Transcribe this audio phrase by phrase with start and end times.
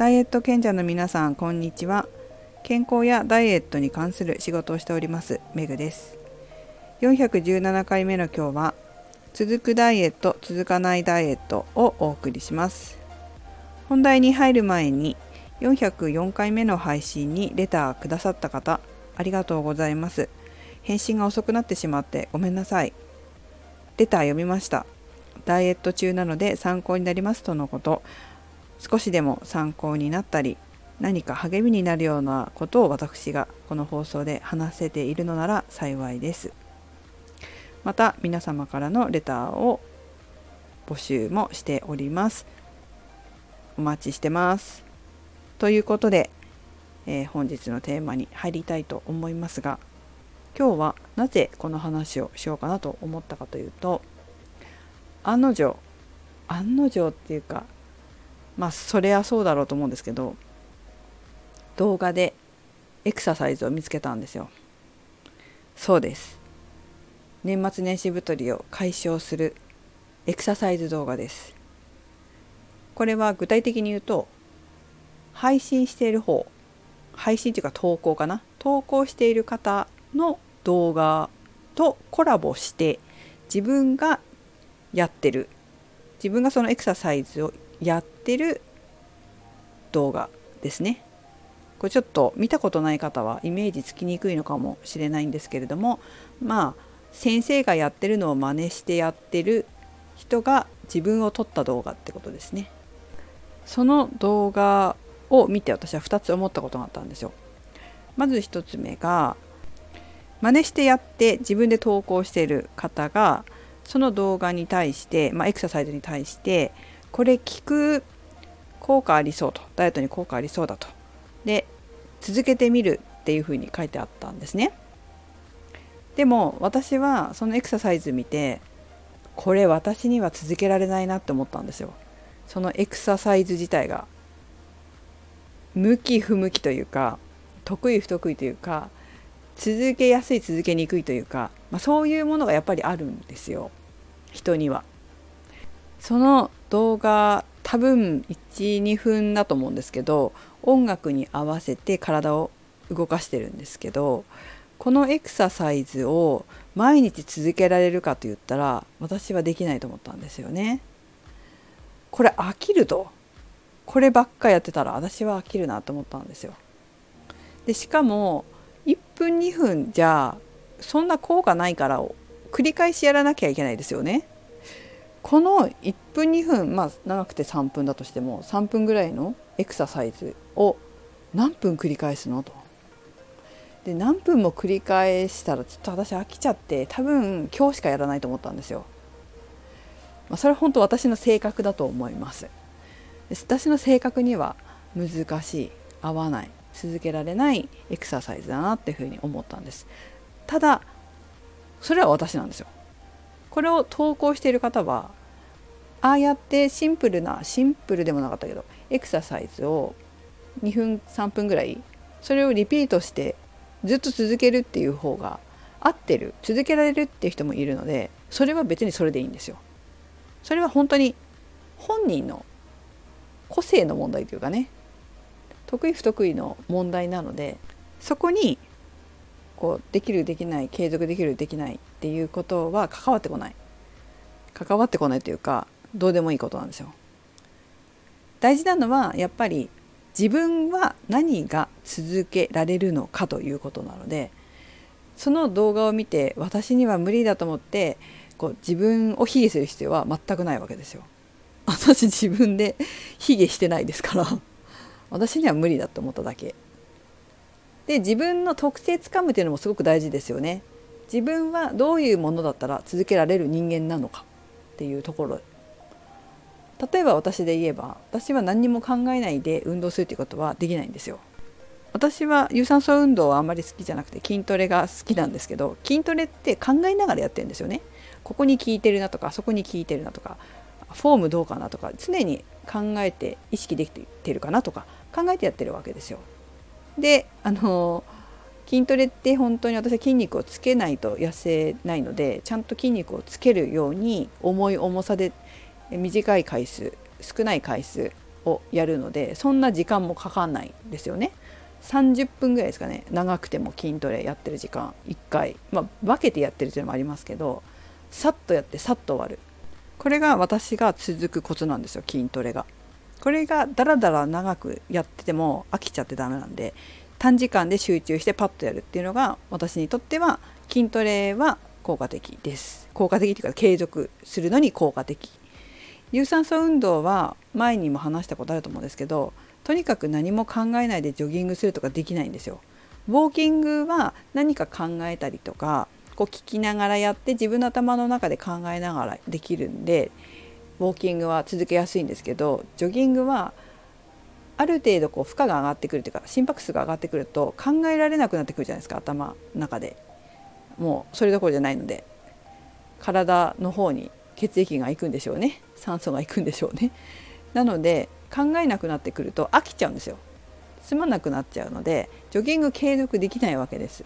[0.00, 2.08] ダイエット賢者の皆さんこんにちは。
[2.62, 6.16] 健康やダイエットに関する仕事をしておりますメグです。
[7.02, 8.74] 417回目の今日は
[9.34, 12.98] 続くダイエット続かないダイエットをお送りします。
[13.90, 15.18] 本題に入る前に
[15.60, 18.80] 404回目の配信にレターくださった方
[19.18, 20.30] ありがとうございます。
[20.80, 22.94] 返信が遅くなってしまってごめんなさい。
[23.98, 24.86] レター読みました。
[25.44, 28.00] ダイエット中なので参考になりますとのこと。
[28.80, 30.56] 少しでも参考になったり
[31.00, 36.52] 何か励みになるようなことを私がこの放送で話せているのなら幸いです。
[37.84, 39.80] また皆様からのレターを
[40.86, 42.46] 募集もしております。
[43.78, 44.84] お待ちしてます。
[45.58, 46.30] ということで、
[47.06, 49.78] えー、本日のテーマに入りたいと思いますが
[50.58, 54.02] 今日はなぜこの話をしようかなと思ったかというと
[55.22, 55.76] 案の定
[56.48, 57.64] 案の定っていうか
[58.60, 60.36] まあそれはそうだろうと思うんですけど
[61.78, 62.34] 動画で
[63.06, 64.50] エクササイズを見つけたんですよ。
[65.74, 66.38] そうです。
[67.42, 69.56] 年末年始太りを解消する
[70.26, 71.54] エクササイズ動画です。
[72.94, 74.28] これは具体的に言うと
[75.32, 76.46] 配信している方
[77.14, 78.42] 配信というか投稿かな？
[78.58, 81.30] 投稿している方の動画
[81.74, 82.98] とコラボして
[83.46, 84.20] 自分が
[84.92, 85.48] やってる
[86.18, 88.60] 自分がそのエクササイズをやってる
[89.90, 90.30] 動画
[90.62, 91.02] ですね。
[91.80, 95.98] これちょっと見たことない方はイメージつきにくいのかもしれないんですけれども
[96.42, 99.66] まあ先生がやってるのを真似してやってる
[100.14, 102.70] 人が自分を撮った動画ってことですね。
[103.66, 104.94] その動画
[105.28, 107.32] を見て私は2つ思ったことがあったんですよ。
[108.16, 109.36] まず1つ目が
[110.40, 113.44] 真似してやって自分で投稿している方が
[113.84, 116.72] その動画に対して、まあ、エクササイズに対して
[117.10, 118.04] これ聞く
[118.80, 119.62] 効果ありそうと。
[119.76, 120.88] ダイエットに効果ありそうだと。
[121.44, 121.66] で
[122.20, 124.72] 続けてみるっていうふうに書いてあったんですね。
[126.16, 128.60] でも私はそのエクササイズ見て
[129.36, 131.92] これ私には続けられないなって思ったんですよ。
[132.46, 134.06] そのエクササイズ自体が
[135.74, 137.18] 向き不向きというか
[137.64, 138.90] 得意不得意というか
[139.56, 143.70] 続けやすい続けにくいというか、まあ、そういうものがやっぱりあるんですよ。
[144.32, 144.84] 人には。
[146.00, 148.24] その動画多分
[148.54, 150.32] 12分だと思うんですけど
[150.64, 152.50] 音楽に合わせて体を
[152.90, 154.24] 動かしてるんですけど
[154.78, 156.44] このエクササイズを
[156.74, 160.80] 毎日続けられるかと言ったら私はできないと思ったんですよね。
[162.10, 163.06] これ飽きると
[163.86, 166.54] こればっかやってたら私は飽きるなと思ったんですよ。
[167.66, 168.44] でしかも
[168.84, 170.36] 1分2分じゃ
[170.80, 172.02] そんな効果ないから
[172.50, 174.26] 繰り返しやらなきゃいけないですよね。
[175.22, 180.76] この1分2分まあ長くて3分だとしても3分ぐらいのエクササイズを
[181.34, 182.52] 何分繰り返すのと。
[183.84, 188.84] で何分も繰り返したらちょっと私飽きちゃって多分今日しかやらないと思ったんですよ。
[190.28, 192.48] まあ、それは本当私の性格だと思います。
[193.30, 194.56] 私の性格には
[194.94, 195.70] 難しい
[196.02, 199.86] 合わない続けられないエクササイズだなっていうふうに思ったんです。
[200.46, 200.82] ただ
[201.80, 202.66] それは私なんですよ。
[203.50, 205.10] これを投稿している方は
[206.02, 209.94] ああやってシンプルなシンプルでもなかったけどエクササイズを
[210.62, 211.80] 2分3分ぐらい
[212.22, 213.34] それをリピートして
[213.84, 215.40] ずっと続けるっていう方が
[215.80, 219.56] 合ってる続けられるっていう人もいるのでそれは別にそれでいいんですよ。
[220.42, 221.14] それは本当に
[221.76, 222.44] 本人の
[223.48, 224.68] 個性の問題というかね
[225.66, 227.56] 得意不得意の問題なので
[228.00, 228.58] そこに
[229.60, 233.54] こうできるできない継続できるできないっていうことは関わってこない
[234.54, 236.92] 関わってこないというかどうでもいいことなんですよ。
[238.40, 239.68] 大事なのはやっぱり
[240.18, 244.30] 自分は何が続けられるのかということなので
[245.16, 247.98] その動画を見て私には無理だと思って
[248.38, 251.02] こう自分を卑下する必要は全くないわけですよ。
[251.66, 252.76] 私自分で
[253.18, 254.26] 卑下してないですから
[255.10, 256.54] 私には無理だと思っただけ
[257.90, 260.62] で自分の特性つかむっていうのもすごく大事ですよね。
[261.12, 264.24] 自分はどういうものだったら続けられる人間なのか
[264.74, 265.40] っていうところ
[266.92, 271.18] 例えば私で言えば私は何にも考えないで運動するっていうことはできないんですよ。
[271.92, 277.80] 私は有酸素運動はあんまり好きじゃなくて筋トレが好きなんですけど筋トレって考えながらやってるんですよね。
[278.22, 280.36] ここに効いてるなとかそこに効いてるなとか
[280.92, 286.20] フォームどうかなとか常に考えて意識できてるかなとか考えてやってるわけですよ。
[286.98, 288.04] であの
[288.66, 295.32] 筋トレって本当に私は筋肉をつけないと痩せないのでちゃんと筋肉をつけるように重い重さで
[295.90, 298.12] 短い回数少ない回数
[298.44, 301.32] をやるのでそんな時間もかかんないんですよね。
[301.82, 307.62] 30分ぐらいですかね長くても筋トレやってる時間1回まあ分けてやってるっていうのもありますけど
[308.10, 309.38] さっとやってさっと終わる
[309.96, 312.66] これが私が続くコツなんですよ筋トレが。
[313.20, 316.74] これがダラダラ長くやってても飽きちゃってダメなんで
[317.18, 325.30] 短時間で集中してパッとやるっていうのが私にとっては筋トレは効果的です効果的というか継続するのに効果的
[326.12, 329.32] 有酸素運動は前にも話したことあると思うんですけど
[329.64, 332.60] とにかく何も考えないでジョギングするとかできないんですよ。
[333.08, 340.10] ウォーキングは何か考えたりとかこう聞きながらやって自分の頭の中で考えながらできるんで
[340.80, 343.52] ウォーキングは続けやすいんですけどジョギングは
[344.56, 349.96] ある程度こう負荷が上がってくるというか心拍数が上がってくると考えられなくなってくるじゃないですか頭の中で。
[350.78, 352.04] もうそれどころじゃないので。
[353.00, 355.62] 体の方に血液が行くんでしょうね。
[355.76, 356.90] 酸素が行くんでしょうね。
[357.54, 360.18] なので考えなくなってくると飽きちゃうんですよ。
[360.82, 364.04] つまなくなっちゃうのでジョギング継続できないわけです。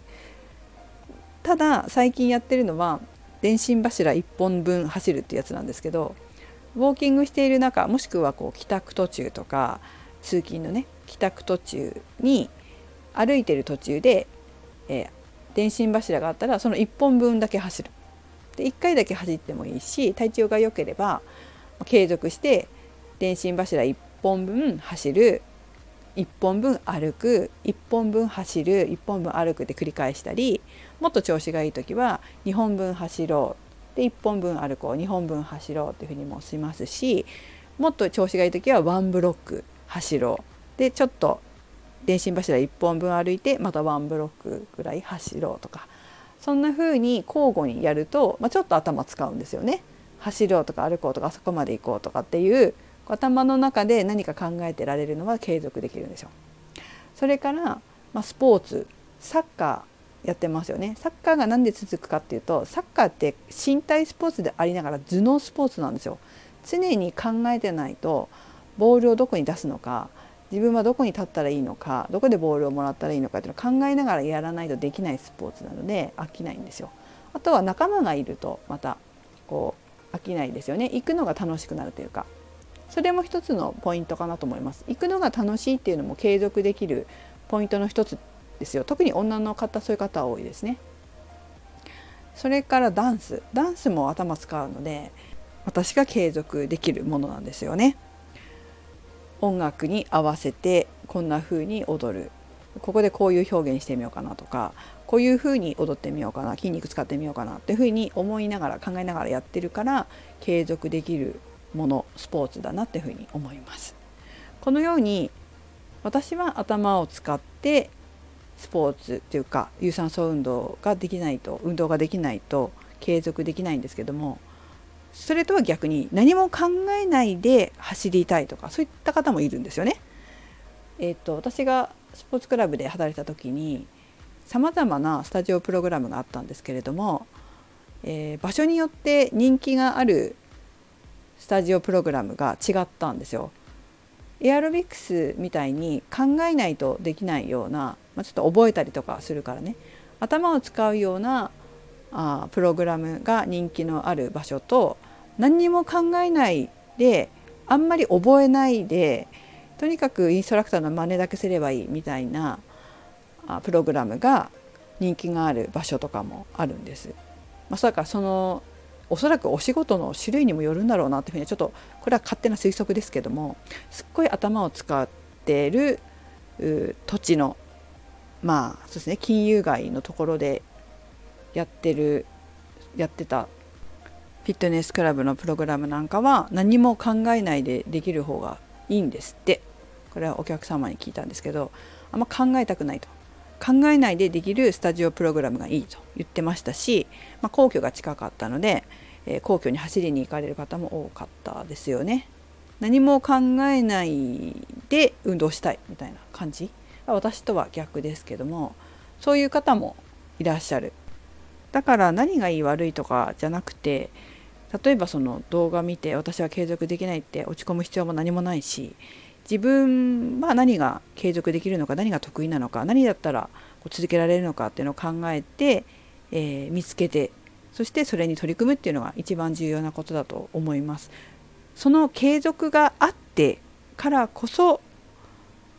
[1.43, 3.01] ただ最近やってるのは
[3.43, 6.15] 電信柱1本分走るってやつなんですけど
[6.77, 9.81] ウォーキングしている中もしくはこう帰宅途中とか
[10.23, 12.51] 通勤のね帰宅途中に
[13.13, 14.27] 歩いてる途中で、
[14.89, 15.09] えー、
[15.55, 17.91] 電信柱があったらその1本分だけ走る。
[18.57, 21.23] で1回だけ走ってもいいし体調が良ければ
[21.85, 22.69] 継続して
[23.19, 25.43] 電信柱1本分走る
[26.17, 30.61] 1本分歩く1本分走る1本分歩くって繰り返したり
[31.01, 33.64] もっと調子がいい時は2本分走ろう
[33.95, 37.25] で1本分歩こう2本分走ろうっていうふうにもしますし
[37.79, 40.41] もっと調子がいい時はワンブロック走ろ
[40.77, 41.41] うでちょっと
[42.05, 45.87] 電信柱1本分歩いてまたワンブロックぐらい走ろうとか
[46.41, 49.83] そんな風に交互にやると、まあ、ちょっと頭使うんですよね。
[50.19, 52.75] 走ろうとか歩こうとかあそこまで行こうとかっていう
[53.07, 56.29] 頭の中で何か考えてられるのは継続できるんですよ。
[57.15, 57.81] それから、
[58.13, 58.87] まあ、スポーツ
[59.21, 59.94] サッカー
[60.25, 66.19] やってますよねサッカーが何で続くかっていうとサッカーって身体スポーツでありながら頭脳スポーツなんですよ。
[66.67, 68.29] 常に考えてないと
[68.79, 70.09] ボールをどこに出すのか
[70.51, 76.91] 自分はどこに立ったらいいのかどこでボールをもらったらいいのかっていうのを考えながらやらないとできないスポーツなので飽きないんですよ。
[77.35, 78.97] あとは仲間がいるとまた
[79.47, 79.75] こ
[80.13, 82.25] う飽きないですよね行くのが楽しくなるというか
[82.89, 87.07] それも一つのポイントかなと思います行くのが楽しいっていうのも継続できる
[87.49, 88.17] ポイントの一つ
[88.59, 88.85] ですよ。
[88.85, 90.79] 特に女の方そういう方多いですね。
[92.35, 93.43] それからダンス。
[93.53, 95.13] ダンスも頭使うので
[95.65, 97.97] 私が継続できるものなんですよね。
[99.41, 102.31] 音楽に合わせてこんな風に踊る。
[102.81, 104.73] ここでこういう表現してみようかなとか
[105.07, 110.07] こういう風に踊ってみようかな筋肉使ってみようかなっていう風に思いながら考えながらやってるから
[110.41, 111.39] 継続できる
[111.73, 113.95] ものスポーツだなっていう風に思います。
[114.61, 115.31] このように
[116.03, 117.91] 私は頭を使って
[118.57, 124.39] スポーツっていうか有酸素運動ができないと運動ができないと継続できないんですけども
[125.13, 126.67] それとは逆に何も考
[127.01, 130.01] えないで走りたいとかそういった方もいるんですよね。
[130.99, 133.87] えーと、私がスポーツクラブで働いた時に
[134.45, 137.27] さまざまなスタジオプログラムがあったんですけれども、
[138.03, 140.37] えー、場所によって人気がある
[141.39, 143.51] スタジオプログラムが違ったんですよ。
[144.41, 149.77] エアロビクスみたいに考えないとできないような、まあ、ちょっと覚えたりとかするからね
[150.21, 151.51] 頭を使うような
[152.13, 154.97] あプログラムが人気のある場所と
[155.39, 157.29] 何にも考えないで
[157.67, 159.27] あんまり覚えないで
[159.79, 162.61] とにかくインストラクターの真似だけすればいいみたいな
[163.47, 164.51] あプログラムが
[165.01, 167.09] 人気がある場所とかもあるんです。
[167.69, 168.63] まあ、そかその
[169.15, 173.57] おそらくお仕事の種類にもよるんだろうなというふうにちょっとこれは勝手な推測ですけども
[173.89, 175.09] すっごい頭を使っ
[175.45, 176.01] ている
[177.07, 177.57] 土地の
[178.43, 180.63] まあそうですね金融街のところで
[181.55, 182.27] やってる
[182.97, 183.47] やってた
[184.43, 189.63] フィットネスクラブのプログラムなんかは何も考えないでできる方がいいんですって。
[190.15, 191.73] これはお客様に聞いたんですけど
[192.13, 193.09] あんま考えたくないと。
[193.65, 197.07] 考えないでできるスタジオプログラムがいいと言ってましたし、
[197.41, 198.85] まあ、皇居が近かったので、
[199.27, 202.29] え、皇居に走りに行かれる方も多かったですよね。
[202.81, 204.55] 何も考えない
[204.89, 206.71] で運動したいみたいな感じ
[207.07, 208.75] 私とは逆ですけども
[209.21, 209.97] そういう方も
[210.39, 210.93] いらっしゃる
[211.73, 214.11] だから何がいい悪いとかじゃなくて
[214.85, 218.95] 例えばその動画見て私は継続できないって落ち込む必要も何もないし
[219.49, 223.49] 自分は何が継続できるのか何が得意なのか何だったら
[223.91, 225.85] 続けられるのかっていうのを考えて、
[226.33, 227.31] えー、見つけて
[227.75, 231.11] そしてそれに取り組むっていうのが一番重要なことだと思います。
[231.75, 233.59] その継続があって
[233.97, 234.81] からこそ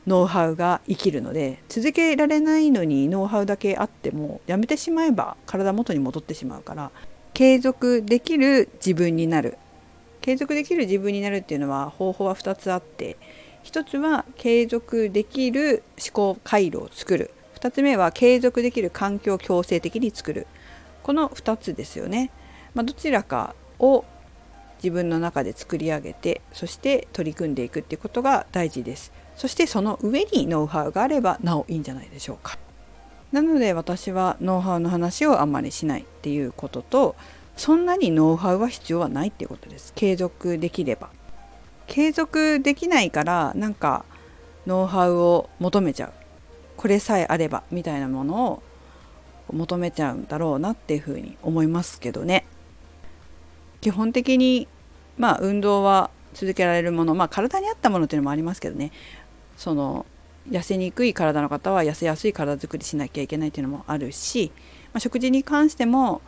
[0.06, 6.92] ノウハウが生きるので続けられないのにノウハウだけあってもやめてしまえば体元に戻ってしまうから
[7.34, 9.58] 継続できる自分になる。
[10.20, 13.16] 継続できる自分になるっていうのは方法は2つあって
[13.64, 17.32] 1つは継続できる思考回路を作る。
[17.62, 20.46] 2つ目は継続できる環境を強制的に作る。
[21.06, 22.32] この2つですよね。
[22.74, 24.06] まあ、どちらかを
[24.78, 29.12] 自分の中で作り上げてそして取り組んでいくっていうことが大事です。
[29.36, 32.58] そしてその上にノウハウがあればなおいいんじゃないでしょうか。
[33.32, 37.16] なので私はノウハウの話をあんまりしないっていうことと
[37.56, 39.94] そんなにノウハウは必要はないっていうことです。
[39.94, 41.10] 継続できれば。
[41.86, 44.06] 継続できないからなんか
[44.66, 46.14] ノウハウを求めちゃう。
[46.78, 48.64] これさえあればみたいなものを
[49.54, 52.46] 求めちゃうんだろうなっていうふうに思いますけどね。
[53.82, 54.68] 基本的に
[55.18, 58.92] まあ運動は続けられるものまあ体に合ったものっていうのもありますけどね。
[59.58, 60.06] その
[60.50, 64.52] 痩せにくい体の方は痩せやすい体づくりしなきゃいけないっていうのもあるし、
[64.94, 66.22] まあ、食事に関しても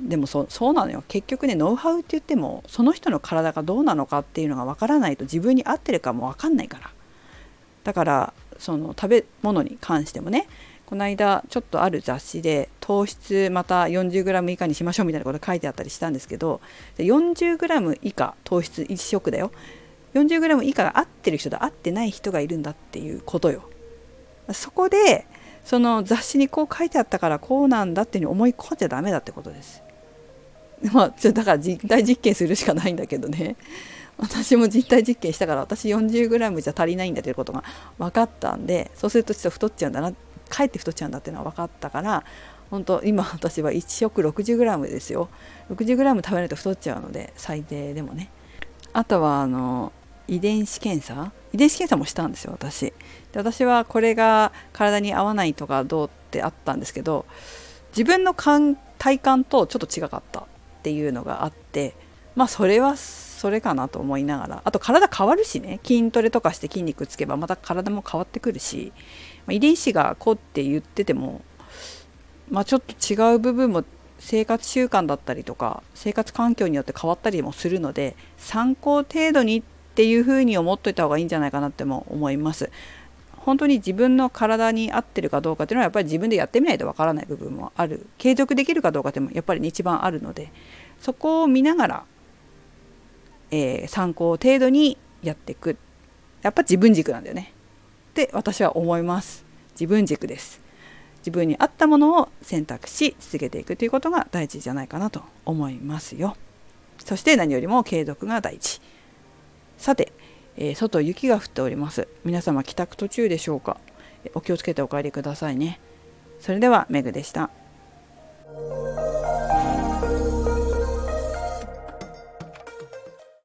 [0.00, 1.04] でもそそうなのよ。
[1.08, 6.90] 結局ねノウハウって言ってもその人の体がどうなのかっていうのがわからないと自分に合ってるかもわかんないから。
[7.84, 10.46] だからその食べ物に関してもね
[10.90, 16.60] この間ちょっとある雑誌で糖質また 40g 以下にしましょうみたいなこと書いてあったりしたんですけど
[16.98, 19.52] 40g 以下糖質1食だよ
[20.14, 23.70] 40g 以下が合ってる人と合ってない人がいるんだっていうことよ。
[24.52, 25.26] そこで
[25.64, 29.84] その雑誌にこう書いてあったからこうなんだっていうふうに思い込んじゃダメだってことです。
[30.92, 33.54] まあ、だから実体実験するしかないんだけどね
[34.16, 37.62] 私も実体実験したから私 40g じゃ足りないんだということが
[37.98, 40.16] 分かったんでそうするとちょっと太っちゃうんだなか
[40.60, 42.24] えって太っちゃうんだっていうのは分かったから
[42.70, 45.28] 本当今私は1食 60g ですよ。
[45.70, 48.30] 60g 食べないと太っちゃうので最低でもね。
[48.92, 49.92] あとはあの
[50.28, 51.32] 遺伝子検査？
[51.52, 52.86] 遺伝子検査もしたんですよ私。
[52.86, 52.94] で
[53.34, 57.26] 私はこれが体に合わないとかどうってあったんですけど
[57.90, 60.44] 自分の体感とちょっと違かったっ
[60.84, 61.94] ていうのがあって
[62.36, 64.62] まあそれはそれかなと思いながら。
[64.64, 65.80] あと体変わるしね。
[65.84, 68.92] 筋トレとかして筋肉つけばまた体も変わってくるし、
[69.50, 71.42] 遺伝子がこうって言ってても
[72.50, 73.84] まあちょっと違う部分も
[74.18, 79.62] 生活習慣だったりとか生活環境によって変わったりもするので参考程度にっ
[79.94, 82.70] ていうふうに思っといた方がいいんじゃないかなっても思います。
[83.38, 88.06] 本当に自分の体に合ってるかどうかっていうのはやっぱり自分でやってみないとわからない部分もある。
[88.18, 90.52] 継続できるかどうかってもやっぱり、一番あるので
[91.00, 92.04] そこを見ながら、
[93.50, 95.78] えー、参考程度にやっていく。
[96.42, 97.52] やっぱ自分軸なんだよね。
[98.10, 99.44] って私は思います。
[99.72, 100.60] 自分軸です。
[101.18, 106.36] 自分に合ったものを選択し続けていくということが大事じゃないかなと思いますよ。
[107.04, 108.80] そして何よりも継続が大事。
[109.78, 110.12] さて、
[110.56, 112.08] えー、外雪が降っております。
[112.24, 113.78] 皆様帰宅途中でしょうか？
[114.34, 115.80] お気をつけてお帰りくださいね。
[116.40, 117.50] それではメグでした。